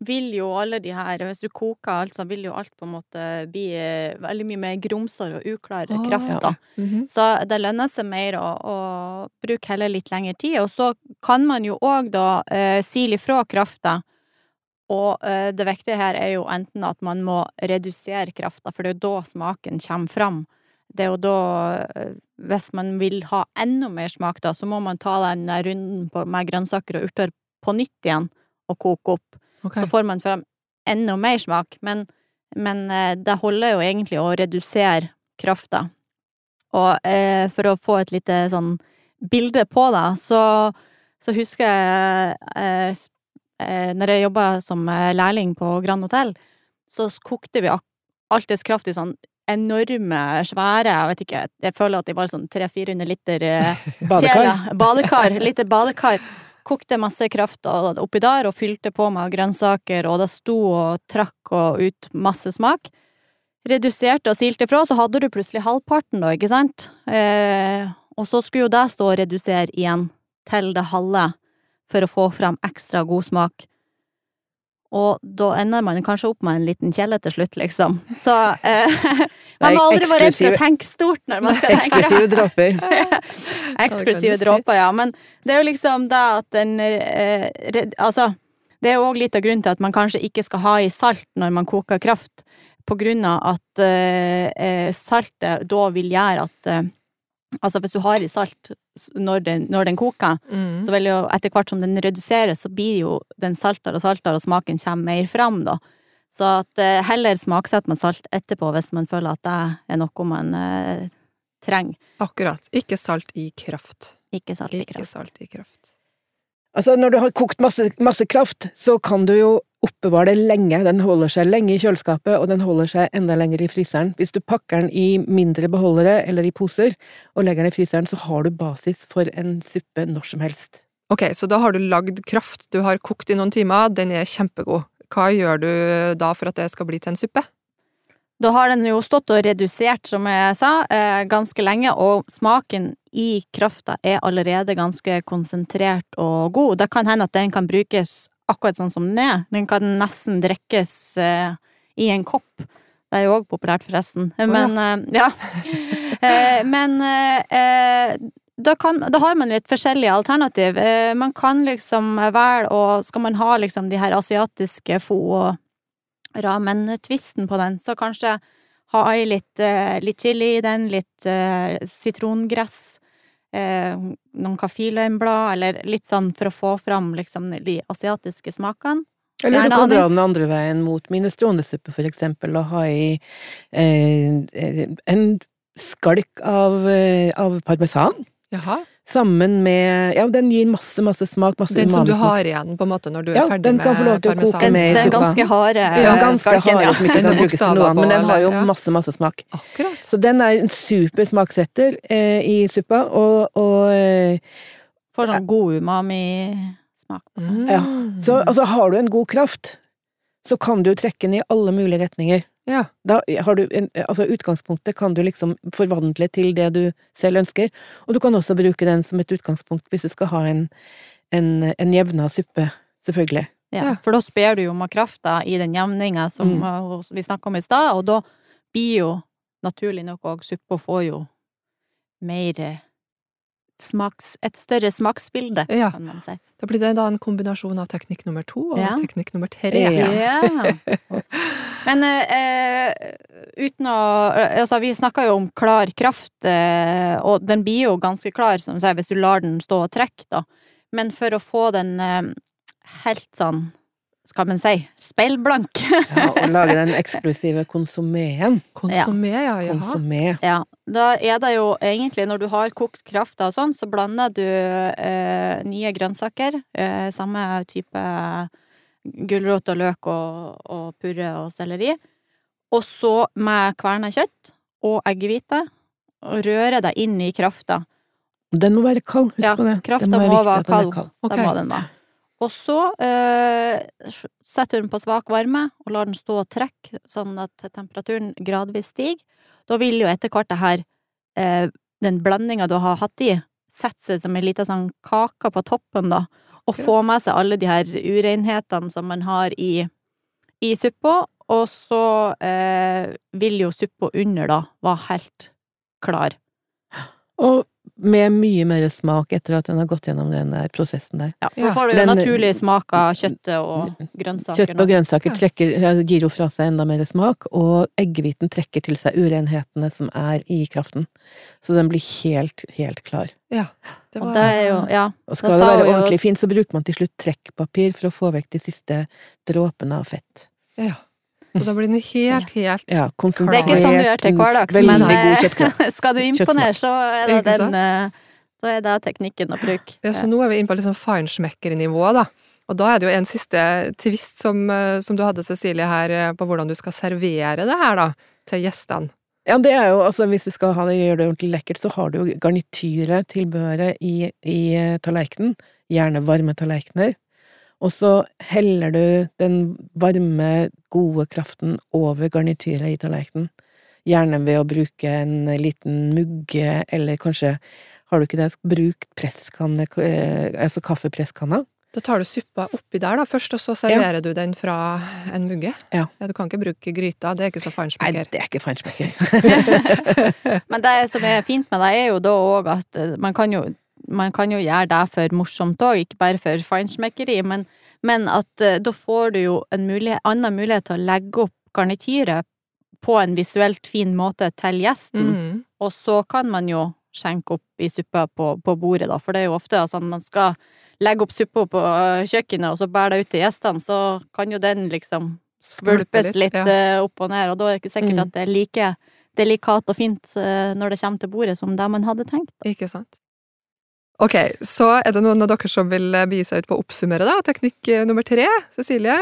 [0.00, 2.94] vil jo alle de her Hvis du koker alt, så vil jo alt på en
[2.96, 6.54] måte bli eh, veldig mye mer grumsere og uklar oh, kraft, da.
[6.80, 7.04] Mhm.
[7.10, 8.76] Så det lønner seg mer å, å
[9.44, 10.58] bruke heller litt lengre tid.
[10.62, 10.92] Og så
[11.24, 14.00] kan man jo òg da eh, sile ifra krafta.
[14.92, 18.94] Og eh, det viktige her er jo enten at man må redusere krafta, for det
[18.94, 20.42] er jo da smaken kommer fram.
[20.94, 21.38] Det er jo da
[21.96, 22.12] eh,
[22.44, 26.24] Hvis man vil ha enda mer smak, da, så må man ta den runden på,
[26.26, 27.30] med grønnsaker og urter
[27.64, 28.28] på nytt igjen
[28.68, 29.38] og koke opp.
[29.64, 29.80] Ok.
[29.80, 30.44] Så får man fram
[30.88, 32.06] enda mer smak, men,
[32.56, 35.88] men eh, det holder jo egentlig å redusere krafta.
[36.74, 38.76] Og eh, for å få et lite sånn
[39.30, 40.42] bilde på det, så,
[41.24, 43.04] så husker jeg eh,
[43.62, 46.34] eh, når jeg jobba som eh, lærling på Grand Hotell,
[46.90, 49.14] så kokte vi alltids kraft i sånn
[49.50, 53.42] enorme, svære, jeg vet ikke, jeg føler at de var sånn 300-400 liter
[54.10, 54.70] Badekar.
[54.80, 55.36] Badekar.
[55.40, 56.22] Lite badekar.
[56.64, 61.52] Kokte masse kraft oppi der og fylte på med grønnsaker, og det sto og trakk
[61.52, 62.88] og ut masse smak.
[63.68, 66.88] Reduserte og silte ifra, så hadde du plutselig halvparten, da, ikke sant?
[67.08, 70.08] Eh, og så skulle jo det stå og redusere igjen
[70.48, 71.30] til det halve
[71.92, 73.68] for å få fram ekstra god smak.
[74.94, 77.96] Og da ender man kanskje opp med en liten kjele til slutt, liksom.
[78.14, 78.94] Så eh,
[79.64, 82.78] man må aldri være redd for å tenke stort når man skal tenke Eksklusive dråper.
[83.86, 84.44] Eksklusive si.
[84.44, 84.88] dråper, ja.
[84.94, 88.30] Men det er jo liksom det at den eh, red- Altså,
[88.84, 90.90] det er jo òg litt av grunnen til at man kanskje ikke skal ha i
[90.92, 92.44] salt når man koker kraft,
[92.84, 96.82] på grunn av at eh, eh, saltet da vil gjøre at eh,
[97.62, 98.70] Altså, hvis du har i salt
[99.18, 100.82] når den, når den koker, Mm.
[100.84, 104.34] så vil jo etter hvert som den reduseres, så blir jo den saltere og saltere,
[104.34, 105.78] og smaken kommer mer fram, da.
[106.34, 109.58] Så at eh, heller smaksett med salt etterpå hvis man føler at det
[109.94, 111.08] er noe man eh,
[111.64, 111.94] trenger.
[112.20, 112.66] Akkurat.
[112.74, 114.16] Ikke salt i kraft.
[114.34, 114.98] Ikke salt i kraft.
[114.98, 115.94] Ikke salt i kraft.
[116.74, 119.52] Altså, når du har kokt masse, masse kraft, så kan du jo
[119.84, 120.80] oppbevare det lenge.
[120.86, 124.14] Den holder seg lenge i kjøleskapet, og den holder seg enda lenger i fryseren.
[124.18, 126.96] Hvis du pakker den i mindre beholdere eller i poser,
[127.36, 130.84] og legger den i fryseren, så har du basis for en suppe når som helst.
[131.12, 134.28] Ok, så da har du lagd kraft, du har kokt i noen timer, den er
[134.28, 134.88] kjempegod.
[135.12, 135.68] Hva gjør du
[136.18, 137.44] da for at det skal bli til en suppe?
[138.42, 142.94] Da har den jo stått og redusert, som jeg sa, eh, ganske lenge, og smaken
[143.12, 146.78] i krafta er allerede ganske konsentrert og god.
[146.78, 149.44] Det kan hende at den kan brukes akkurat sånn som den er.
[149.54, 151.54] Den kan nesten drikkes uh,
[151.96, 152.66] i en kopp.
[153.14, 154.32] Det er jo òg populært, forresten.
[154.38, 155.30] Men oh, ja.
[156.24, 158.12] Eh, men eh, eh,
[158.56, 160.78] da, kan, da har man litt forskjellige alternativ.
[160.78, 166.40] Eh, man kan liksom velge å Skal man ha liksom de her asiatiske fo og
[166.46, 168.38] ramen-tvisten på den, så kanskje
[168.94, 169.60] ha i litt,
[170.02, 171.26] litt chili i den, litt
[171.90, 172.98] sitrongress,
[173.54, 179.06] eh, noen kaffirløgnblad, eller litt sånn for å få fram liksom de asiatiske smakene.
[179.42, 183.16] Eller du kan dra den andre veien mot minestronesuppe, for eksempel, og ha i
[183.74, 185.24] eh, eh, en
[185.74, 188.24] skalk av, eh, av parmesan.
[188.54, 188.84] Jaha.
[189.08, 191.58] Sammen med Ja, den gir masse, masse smak.
[191.60, 193.76] Masse Den som du har igjen, på en måte, når du er Ja, ferdig den
[193.76, 194.60] med kan få lov til å koke parmesan.
[194.64, 196.94] Den, med i den ganske harde Ja, ganske skalken, hard, ja.
[196.94, 199.44] som ikke Den kan brukes til noe annet, men den har jo masse, masse smak.
[199.52, 200.00] Akkurat.
[200.08, 204.56] Så den er en super smaksetter eh, i suppa, og, og eh,
[205.14, 207.22] Får sånn god umami-smak.
[207.38, 207.60] Mm.
[207.70, 207.82] Ja.
[208.24, 209.76] Så altså, har du en god kraft,
[210.48, 212.42] så kan du trekke den i alle mulige retninger.
[212.66, 212.84] Ja.
[213.04, 217.68] Da har du en, altså utgangspunktet kan du liksom forvandle til det du selv ønsker,
[218.08, 220.62] og du kan også bruke den som et utgangspunkt hvis du skal ha en,
[221.32, 222.70] en, en jevna suppe,
[223.06, 223.46] selvfølgelig.
[223.74, 223.96] Ja, Ja.
[224.04, 226.62] for da sper du jo med krafta i den jevninga som Mm.
[226.62, 228.20] uh, vi snakka om i stad, og da
[228.72, 229.12] blir jo
[229.64, 231.26] naturlig nok òg suppa får jo
[232.22, 232.76] mer eh,
[233.82, 234.36] smaks...
[234.42, 235.90] Et større smaksbilde, Ja.
[235.90, 236.38] kan man si.
[236.60, 238.94] Da blir det da en kombinasjon av teknikk nummer to og Ja.
[238.96, 239.72] teknikk nummer tre.
[239.74, 240.72] Ja.
[241.84, 242.92] Men eh,
[243.60, 243.98] uten å
[244.34, 248.76] Altså, vi snakka jo om klar kraft, eh, og den blir jo ganske klar, som
[248.78, 250.44] du sier, hvis du lar den stå og trekke, da.
[250.94, 252.34] Men for å få den eh,
[253.04, 253.66] helt sånn,
[254.24, 258.60] skal man si, speilblank Ja, og lage den eksklusive konsuméen.
[258.76, 259.58] Konsumé, ja.
[259.66, 260.22] ja, Konsumé.
[260.40, 264.32] Ja, da er det jo egentlig, når du har kokt krafta og sånn, så blander
[264.32, 268.04] du eh, nye grønnsaker, eh, samme type
[269.04, 271.94] gulrot og løk og, og purre og selleri,
[272.74, 275.64] og så med kverna kjøtt og eggehvite,
[276.24, 277.82] og røre deg inn i krafta.
[278.54, 279.78] Den må være kald, husk Ja, på det.
[279.84, 281.10] krafta Det må være er kald.
[281.22, 281.36] Okay.
[281.36, 281.82] Det må den da.
[282.44, 283.84] Og så eh,
[284.44, 288.90] setter den på svak varme og lar den stå og trekke, sånn at temperaturen gradvis
[288.92, 289.20] stiger.
[289.70, 290.84] Da vil jo etter hvert det her,
[291.40, 291.68] eh,
[292.04, 293.36] den blandinga du har hatt i,
[293.72, 296.24] sette seg som en liten sånn kake på toppen, da.
[296.66, 299.86] Og få med seg alle de her urenhetene som man har i,
[300.64, 301.26] i suppa.
[301.52, 302.02] Og så
[302.40, 305.50] eh, vil jo suppa under da være helt
[306.04, 306.38] klar.
[307.44, 307.64] Og
[308.00, 311.32] med mye mer smak etter at den har gått gjennom den der prosessen der.
[311.42, 311.72] Ja, for Ja.
[311.74, 314.66] får du jo Men- naturlig smak av kjøttet og grønnsaker.
[314.66, 318.96] Kjøtt og grønnsaker trekker, gir jo fra seg enda mer smak, og eggehviten trekker til
[318.96, 321.06] seg urenhetene som er i kraften.
[321.62, 323.28] Så den blir helt, helt klar.
[323.50, 323.66] Ja.
[324.14, 325.08] Det Og det er jo, ja.
[325.26, 328.30] Og skal det være ordentlig fint, så bruker man til slutt trekkpapir for å få
[328.36, 329.00] vekk de siste
[329.50, 330.46] dråpene av fett.
[330.78, 330.94] Ja.
[331.54, 334.78] Og da blir den helt, helt Ja, Det er ikke sånn du gjør til hverdags,
[334.82, 338.22] men eh, skal du imponere, så er det den eh,
[338.62, 339.98] Så er det teknikken å bruke.
[340.02, 342.26] Ja, så nå er vi inne på litt sånn feinschmecker-nivå, da.
[342.70, 343.60] Og da er det jo en siste
[344.00, 347.78] tvist som, eh, som du hadde, Cecilie, her, eh, på hvordan du skal servere det
[347.82, 348.08] her, da,
[348.50, 349.12] til gjestene.
[349.44, 351.90] Ja, det er jo, altså hvis du skal ha det, gjøre det ordentlig lekkert, så
[351.92, 355.52] har du jo garnityret, tilbehøret, i, i eh, tallerkenen.
[355.92, 357.12] Gjerne varme tallerkener.
[357.84, 359.02] Og så heller du
[359.42, 359.58] den
[360.00, 363.50] varme, gode kraften over garnityret i tallerkenen.
[364.08, 367.58] Gjerne ved å bruke en liten mugge, eller kanskje,
[368.08, 371.60] har du ikke det, bruk presskanne, eh, altså kaffepresskanna.
[371.94, 374.74] Da tar du suppa oppi der da først, og så serverer du den fra
[375.34, 375.70] en mugge?
[375.94, 376.08] Ja.
[376.26, 377.70] Du kan ikke bruke gryta, det er ikke så
[378.02, 379.12] Nei, det er ikke feinschmecker.
[380.72, 383.52] Men det som er fint med det, er jo da òg at eh, man kan
[383.54, 383.62] jo,
[384.08, 387.66] man kan jo gjøre det for morsomt òg, ikke bare for feinschmeckeri, men,
[388.02, 391.54] men at eh, da får du jo en mulighet, annen mulighet til å legge opp
[391.74, 392.46] garnityret
[393.04, 395.58] på en visuelt fin måte til gjesten, Mm.
[395.84, 399.44] og så kan man jo skjenke opp i suppa på, på bordet, da, for det
[399.44, 400.56] er jo ofte sånn man skal
[401.00, 401.80] legge opp suppa på
[402.30, 403.98] kjøkkenet, og så bære det ut til gjestene, så
[404.34, 406.64] kan jo den liksom Skvulpe skvulpes litt, ja.
[406.68, 408.22] eh, opp og ned, og da er det ikke sikkert Mm.
[408.26, 408.96] at det er like
[409.36, 412.52] delikat og fint eh, når det kommer til bordet som det man hadde tenkt.
[412.64, 413.20] Ikke sant.
[414.22, 416.84] Ok, så er det noen av dere som vil eh, begi seg ut på å
[416.84, 417.40] oppsummere, da?
[417.42, 419.16] Teknikk nummer tre, Cecilie?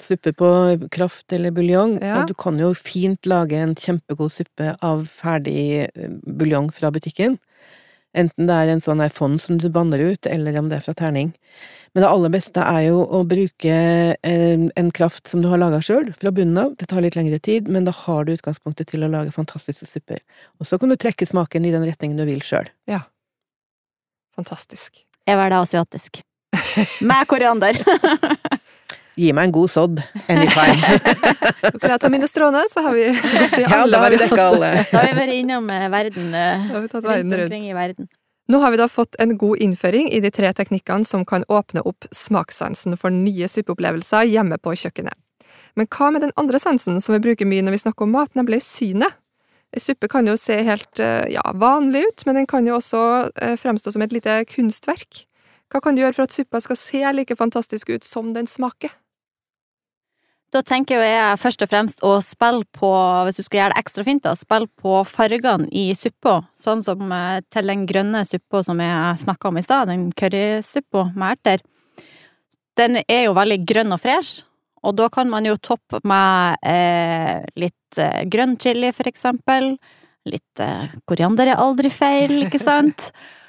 [0.00, 0.48] Suppe på
[0.90, 1.98] kraft eller buljong.
[2.02, 2.24] Ja.
[2.24, 5.90] Du kan jo fint lage en kjempegod suppe av ferdig
[6.24, 7.36] buljong fra butikken.
[8.18, 10.84] Enten det er en sånn her fond som du banner ut, eller om det er
[10.84, 11.30] fra terning.
[11.92, 13.76] Men det aller beste er jo å bruke
[14.24, 16.74] en, en kraft som du har laga sjøl, fra bunnen av.
[16.80, 20.20] Det tar litt lengre tid, men da har du utgangspunktet til å lage fantastiske supper.
[20.60, 22.68] Og så kan du trekke smaken i den retningen du vil sjøl.
[24.36, 25.04] Fantastisk.
[25.28, 26.22] Jeg var da asiatisk.
[27.00, 27.76] Med koriander.
[29.18, 29.98] Gi meg en god sodd
[30.32, 31.00] anytime.
[31.82, 34.38] Jeg ta mine stråene, så har vi gått i ja, alle da har vi dekka
[34.38, 34.56] varianter.
[34.56, 34.84] alle.
[34.92, 37.44] Da har vi vært innom eh, verden, eh, Da har vi tatt rundt verden rundt.
[37.44, 38.08] omkring i verden.
[38.52, 41.84] Nå har vi da fått en god innføring i de tre teknikkene som kan åpne
[41.88, 45.14] opp smakssansen for nye suppeopplevelser hjemme på kjøkkenet.
[45.76, 48.32] Men hva med den andre sansen som vi bruker mye når vi snakker om mat,
[48.36, 49.18] nemlig synet?
[49.72, 53.28] En suppe kan jo se helt eh, ja, vanlig ut, men den kan jo også
[53.60, 55.26] fremstå som et lite kunstverk.
[55.72, 58.92] Hva kan du gjøre for at suppa skal se like fantastisk ut som den smaker?
[60.52, 62.90] Da tenker jeg først og fremst å spille på,
[63.24, 66.42] hvis du skal gjøre det ekstra fint, da, spille på fargene i suppa.
[66.52, 71.06] Sånn som eh, til den grønne suppa som jeg snakka om i stad, den currysuppa
[71.16, 71.64] med erter.
[72.76, 74.44] Den er jo veldig grønn og fresh,
[74.84, 79.76] og da kan man jo toppe med eh, litt eh, grønn chili, for eksempel.
[80.28, 83.08] Litt eh, koriander er aldri feil, ikke sant?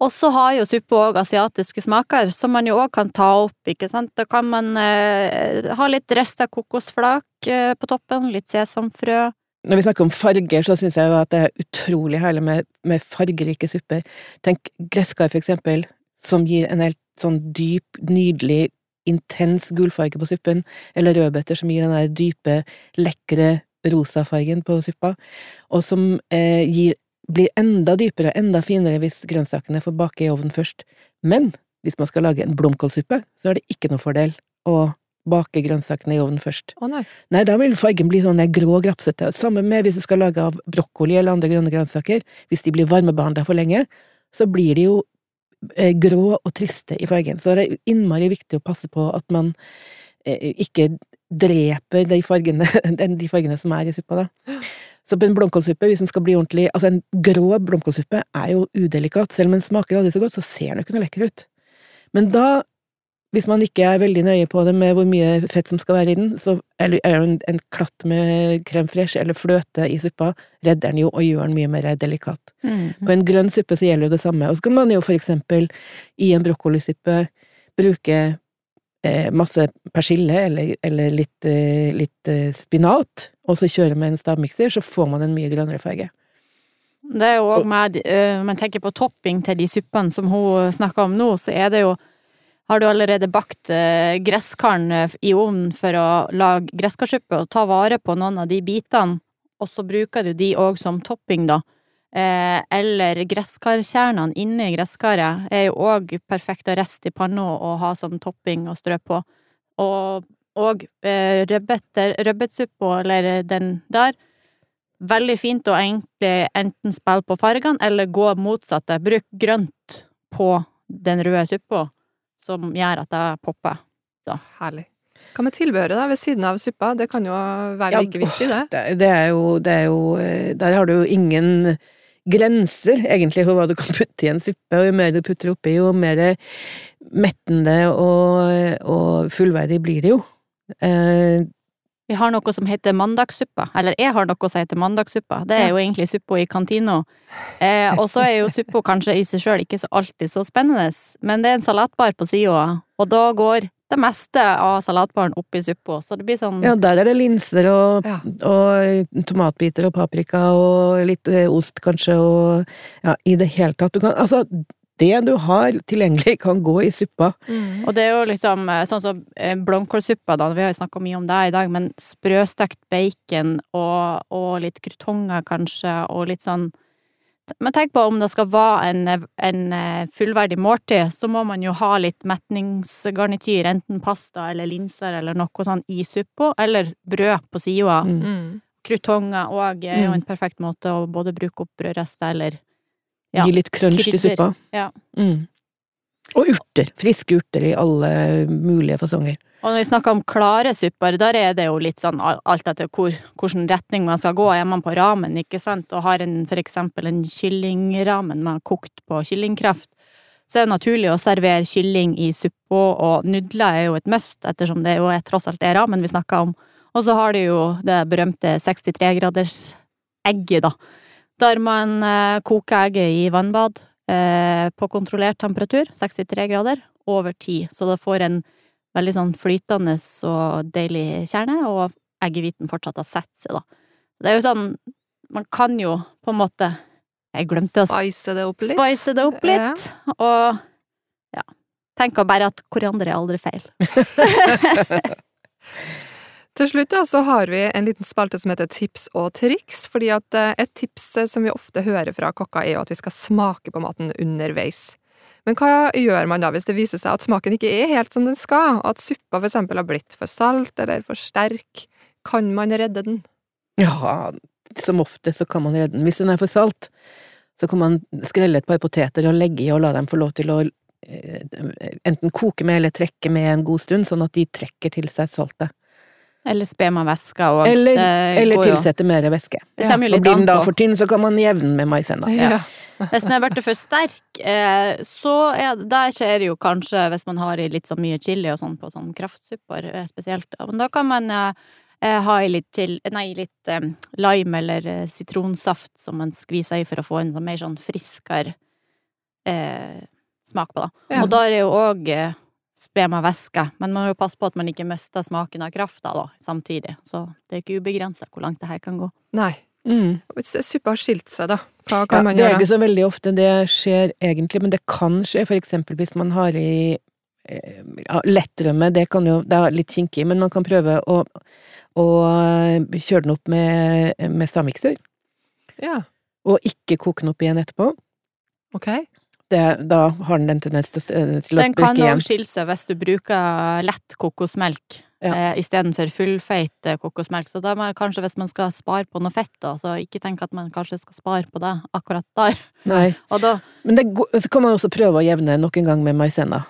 [0.00, 3.56] Og så har jo suppe òg asiatiske smaker, som man jo òg kan ta opp,
[3.68, 4.12] ikke sant.
[4.16, 9.28] Da kan man eh, ha litt rester kokosflak eh, på toppen, litt sesamfrø.
[9.68, 13.04] Når vi snakker om farger, så syns jeg at det er utrolig herlig med, med
[13.04, 14.00] fargerike supper.
[14.40, 15.84] Tenk gresskar, for eksempel,
[16.16, 18.70] som gir en helt sånn dyp, nydelig,
[19.08, 20.64] intens gulfarge på suppen,
[20.96, 22.62] eller rødbeter som gir den der dype,
[22.96, 23.58] lekre
[23.92, 25.14] rosafargen på suppa,
[25.72, 26.96] og som eh, gir,
[27.34, 30.84] blir enda dypere, enda finere hvis grønnsakene får bake i ovnen først.
[31.22, 31.52] Men
[31.84, 34.34] hvis man skal lage en blomkålsuppe, så er det ikke noe fordel
[34.68, 34.90] å
[35.30, 36.74] bake grønnsakene i ovnen først.
[36.80, 37.02] Å nei.
[37.34, 39.30] Nei, da vil fargen bli sånn grå og grapsete.
[39.36, 42.24] Samme med hvis du skal lage av brokkoli eller andre grønne grønnsaker.
[42.52, 43.84] Hvis de blir varmebehandla for lenge,
[44.36, 44.96] så blir de jo
[45.76, 47.40] eh, grå og triste i fargen.
[47.40, 49.52] Så det er innmari viktig å passe på at man
[50.24, 50.92] eh, ikke
[51.30, 52.66] dreper de fargene,
[53.22, 54.60] de fargene som er i suppa, da.
[55.10, 58.66] Så på en blomkålsuppe, hvis den skal bli ordentlig Altså, en grå blomkålsuppe er jo
[58.78, 59.32] udelikat.
[59.34, 61.46] Selv om den smaker aldri så godt, så ser den jo ikke noe lekker ut.
[62.14, 62.62] Men da,
[63.34, 66.14] hvis man ikke er veldig nøye på det med hvor mye fett som skal være
[66.14, 69.98] i den, så er det jo en, en klatt med crème fraîche eller fløte i
[70.02, 70.32] suppa,
[70.66, 72.54] redder den jo og gjør den mye mer delikat.
[73.02, 74.50] På en grønn suppe så gjelder jo det samme.
[74.50, 75.70] Og så kan man jo for eksempel
[76.18, 77.24] i en brokkolisuppe
[77.78, 78.20] bruke
[79.32, 84.72] masse persille eller, eller litt, eh, litt eh, spinat, og så kjører med en stavmikser,
[84.74, 86.10] så får man en mye grønnere farge.
[87.10, 87.96] Det er jo òg med
[88.46, 91.80] Man tenker på topping til de suppene som hun snakker om nå, så er det
[91.80, 91.96] jo
[92.70, 93.66] Har du allerede bakt
[94.22, 94.92] gresskarn
[95.26, 99.18] i ovnen for å lage gresskarsuppe, og ta vare på noen av de bitene,
[99.58, 101.58] og så bruker du de òg som topping, da.
[102.10, 107.92] Eh, eller gresskarkjernene inni gresskaret er jo òg perfekt å riste i panna og ha
[107.94, 109.20] som topping og strø på.
[109.80, 110.26] Og,
[110.58, 114.18] og eh, rødbetsuppa, eller den der,
[115.00, 118.98] veldig fint å egentlig enten spille på fargene, eller gå motsatte.
[119.00, 120.02] Bruk grønt
[120.34, 120.52] på
[120.90, 121.86] den røde suppa,
[122.42, 123.84] som gjør at det popper.
[124.60, 124.84] Herlig.
[125.34, 126.92] Hva med tilbehøret da, ved siden av suppa?
[126.98, 128.60] Det kan jo være Ja, like viktig, det.
[128.70, 131.76] Det, det er jo, det er jo eh, Der har du jo ingen
[132.28, 135.52] grenser, egentlig, for hva du kan putte i en suppe, og jo mer du putter
[135.54, 136.36] oppi, jo mer
[137.10, 140.20] mettende og, og fullverdig blir det jo.
[140.84, 141.46] Eh,
[142.10, 145.44] Vi har noe som heter mandagssuppa, eller jeg har noe som heter mandagssuppa.
[145.46, 147.00] Det er jo egentlig suppa i kantina.
[147.62, 150.90] Eh, og så er jo suppa kanskje i seg sjøl ikke så alltid så spennende,
[151.22, 155.62] men det er en salatbar på sida, og da går det meste av salatbaren oppi
[155.66, 158.20] suppa, så det blir sånn ja, der er det linser og, Ja.
[158.46, 162.68] og tomatbiter og paprika og litt eh, ost, kanskje, og
[163.04, 163.92] ja, i det hele tatt.
[163.96, 164.44] Du kan, altså,
[165.00, 167.32] det du har tilgjengelig, kan gå i suppa.
[167.48, 167.86] Mm.
[167.88, 171.02] Og det er jo liksom eh, sånn som eh, blomkålsuppa, da, vi har jo snakka
[171.02, 176.44] mye om det i dag, men sprøstekt bacon og, og litt krutonger kanskje, og litt
[176.46, 176.70] sånn
[177.58, 181.62] Men tenk på om det skal være en, en eh, fullverdig måltid, så må man
[181.64, 187.48] jo ha litt metningsgarnityr, enten pasta eller linser eller noe sånn i suppa, eller brød
[187.50, 188.00] på sida.
[188.06, 188.20] Mm.
[188.22, 188.50] Mm.
[188.86, 192.60] Krutonger òg er jo en perfekt måte å både bruke opp brødrester eller
[193.30, 194.48] Ja, Gi litt crunch til suppa.
[194.74, 194.88] Ja.
[195.14, 195.44] Mm.
[196.38, 196.90] Og urter.
[197.00, 198.10] Friske urter i alle
[198.50, 199.38] mulige fasonger.
[199.60, 202.88] Og når vi snakker om klare supper, der er det jo litt sånn alt etter
[202.88, 204.46] hvor, hvilken retning man skal gå.
[204.54, 208.64] Er man på ramen, ikke sant, og har en, for eksempel en kyllingramen man har
[208.64, 209.90] kokt på kyllingkraft,
[210.50, 214.38] så er det naturlig å servere kylling i suppa, og nudler er jo et must,
[214.48, 216.56] ettersom det jo er tross alt er ramen vi snakker om.
[216.96, 219.58] Og så har du jo det berømte 63-graders
[220.26, 220.72] egget, da.
[221.40, 223.78] Der man eh, koker egget i vannbad
[224.76, 227.68] på kontrollert temperatur, 63 grader, over tid.
[227.74, 228.38] Så det får en
[228.96, 229.96] veldig sånn flytende
[230.28, 231.94] og deilig kjerne, og
[232.24, 233.62] eggehviten fortsatt har sett seg, da.
[234.20, 234.64] Det er jo sånn
[235.32, 236.66] Man kan jo på en måte
[237.32, 238.74] Jeg glemte å Spice det opp litt.
[238.74, 239.84] spice det opp litt,
[240.18, 240.58] og
[241.38, 241.44] ja.
[241.96, 243.62] Tenker bare at koriander er aldri feil.
[246.58, 250.10] Til slutt da, så har vi en liten spalte som heter Tips og triks, fordi
[250.12, 252.98] at eh, et tips eh, som vi ofte hører fra kokker er jo at vi
[252.98, 254.98] skal smake på maten underveis.
[255.46, 258.26] Men hva gjør man da hvis det viser seg at smaken ikke er helt som
[258.26, 261.86] den skal, og at suppa for eksempel har blitt for salt eller for sterk?
[262.26, 263.22] Kan man redde den?
[263.80, 264.28] Ja,
[264.76, 266.04] som ofte så kan man redde den.
[266.04, 266.90] Hvis den er for salt,
[267.60, 270.34] så kan man skrelle et par poteter og legge i og la dem få lov
[270.36, 271.40] til å eh,
[272.04, 275.30] enten koke med eller trekke med en god stund, sånn at de trekker til seg
[275.32, 275.72] saltet.
[276.48, 277.98] Eller spe med væske og Eller,
[278.40, 279.60] eller tilsette mer væske.
[279.76, 279.92] Ja.
[279.92, 282.30] Og blir den da for tynn, så kan man jevne med maisenna.
[282.32, 282.62] Ja.
[283.00, 287.24] Hvis den er blitt for sterk, eh, så er der skjer det jo kanskje, hvis
[287.28, 290.82] man har i litt så mye chili og sånn på sånn kraftsupper eh, spesielt, men
[290.82, 291.70] da kan man eh,
[292.04, 293.88] eh, ha i litt, chili, nei, litt eh,
[294.20, 297.78] lime eller eh, sitronsaft som man skviser i for å få en sånn mer sånn
[297.80, 298.52] friskere
[299.48, 300.04] eh,
[300.50, 300.90] smak på, da.
[301.08, 301.24] Ja.
[301.24, 302.14] Og da er det jo òg
[302.80, 305.62] eh, spe med væske, men man må jo passe på at man ikke mister smaken
[305.62, 309.10] av krafta da, samtidig, så det er ikke ubegrensa hvor langt det her kan gå.
[309.36, 309.52] Nei.
[309.88, 310.18] Mm.
[310.36, 311.56] Hvis suppa har skilt seg, da,
[311.88, 314.82] hva Ja, kan man det er ikke så veldig ofte det skjer egentlig, men det
[314.90, 316.98] kan skje, for eksempel hvis man har i
[317.48, 321.22] eh, ja, lettrømme, det kan jo, det er litt kinkig, men man kan prøve å,
[321.96, 324.96] å eh, kjøre den opp med, med stavmikser,
[325.80, 326.02] Ja,
[326.44, 327.94] og ikke koke den opp igjen etterpå.
[328.76, 328.90] ok.
[329.50, 331.06] Det, da har den en tendens til, å-
[331.42, 331.62] til igjen.
[331.64, 335.32] Den kan òg skille seg hvis du bruker lett kokosmelk Ja.
[335.34, 337.48] eh, istedenfor fullfeit eh, kokosmelk.
[337.50, 340.20] Så da må jeg kanskje, hvis man skal spare på noe fett, da, så ikke
[340.22, 342.56] tenk at man kanskje skal spare på det akkurat der.
[342.88, 343.16] Nei.
[343.42, 344.06] Da Men det,
[344.40, 346.62] så kan man også prøve å jevne nok en gang med maisenna.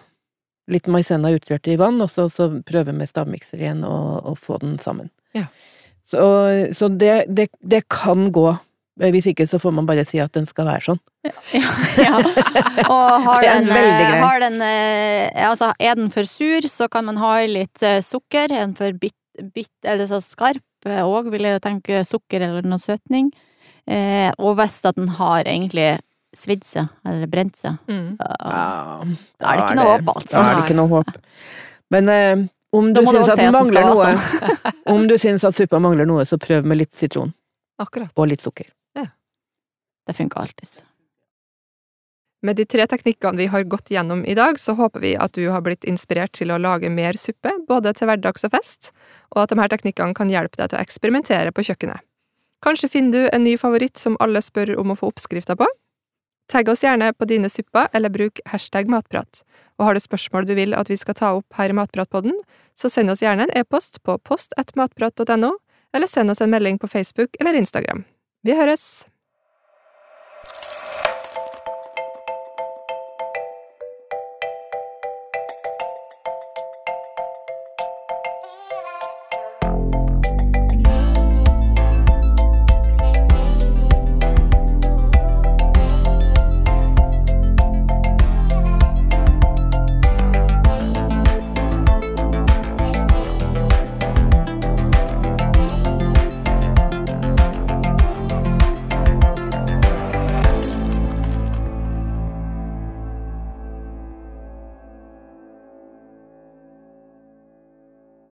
[0.71, 4.59] Litt maisenna utrørt i vann, og så, så prøve med stavmikser igjen og, og få
[4.63, 5.11] den sammen.
[5.35, 5.47] Ja.
[6.11, 6.19] Så,
[6.75, 8.49] så det, det, det kan gå.
[9.01, 10.99] Hvis ikke så får man bare si at den skal være sånn.
[11.25, 11.71] Ja.
[12.05, 12.19] ja.
[12.85, 17.17] Og har den, eh, har den eh, Altså, er den for sur, så kan man
[17.23, 18.51] ha i litt eh, sukker.
[18.53, 19.17] Er den for bitt,
[19.55, 23.31] bit eller så skarp òg, vil jeg tenke sukker eller noe søtning.
[23.89, 25.89] Eh, og hvis at den har egentlig
[26.37, 28.15] svidd seg, eller brent seg, Mm.
[28.21, 29.01] da
[29.41, 30.35] da er det ikke noe håp, altså.
[30.37, 31.17] Da er det ikke noe håp.
[31.91, 32.45] Men eh,
[32.77, 36.23] om du syns at den mangler skal noe, om du syns at suppa mangler noe,
[36.29, 37.33] så prøv med litt sitron
[37.83, 38.13] Akkurat.
[38.15, 38.69] og litt sukker.
[40.11, 40.69] Det funker alltid.
[42.43, 45.45] Med de tre teknikkene vi har gått gjennom i dag, så håper vi at du
[45.53, 48.91] har blitt inspirert til å lage mer suppe, både til hverdags og fest,
[49.31, 52.03] og at de her teknikkene kan hjelpe deg til å eksperimentere på kjøkkenet.
[52.65, 55.69] Kanskje finner du en ny favoritt som alle spør om å få oppskrifter på?
[56.51, 59.45] Tagg oss gjerne på dine supper, eller bruk hashtag matprat.
[59.79, 62.35] Og har du spørsmål du vil at vi skal ta opp her i Matpratpodden,
[62.75, 65.55] så send oss gjerne en e-post på post1matprat.no,
[65.95, 68.03] eller send oss en melding på Facebook eller Instagram.
[68.43, 69.10] Vi høres!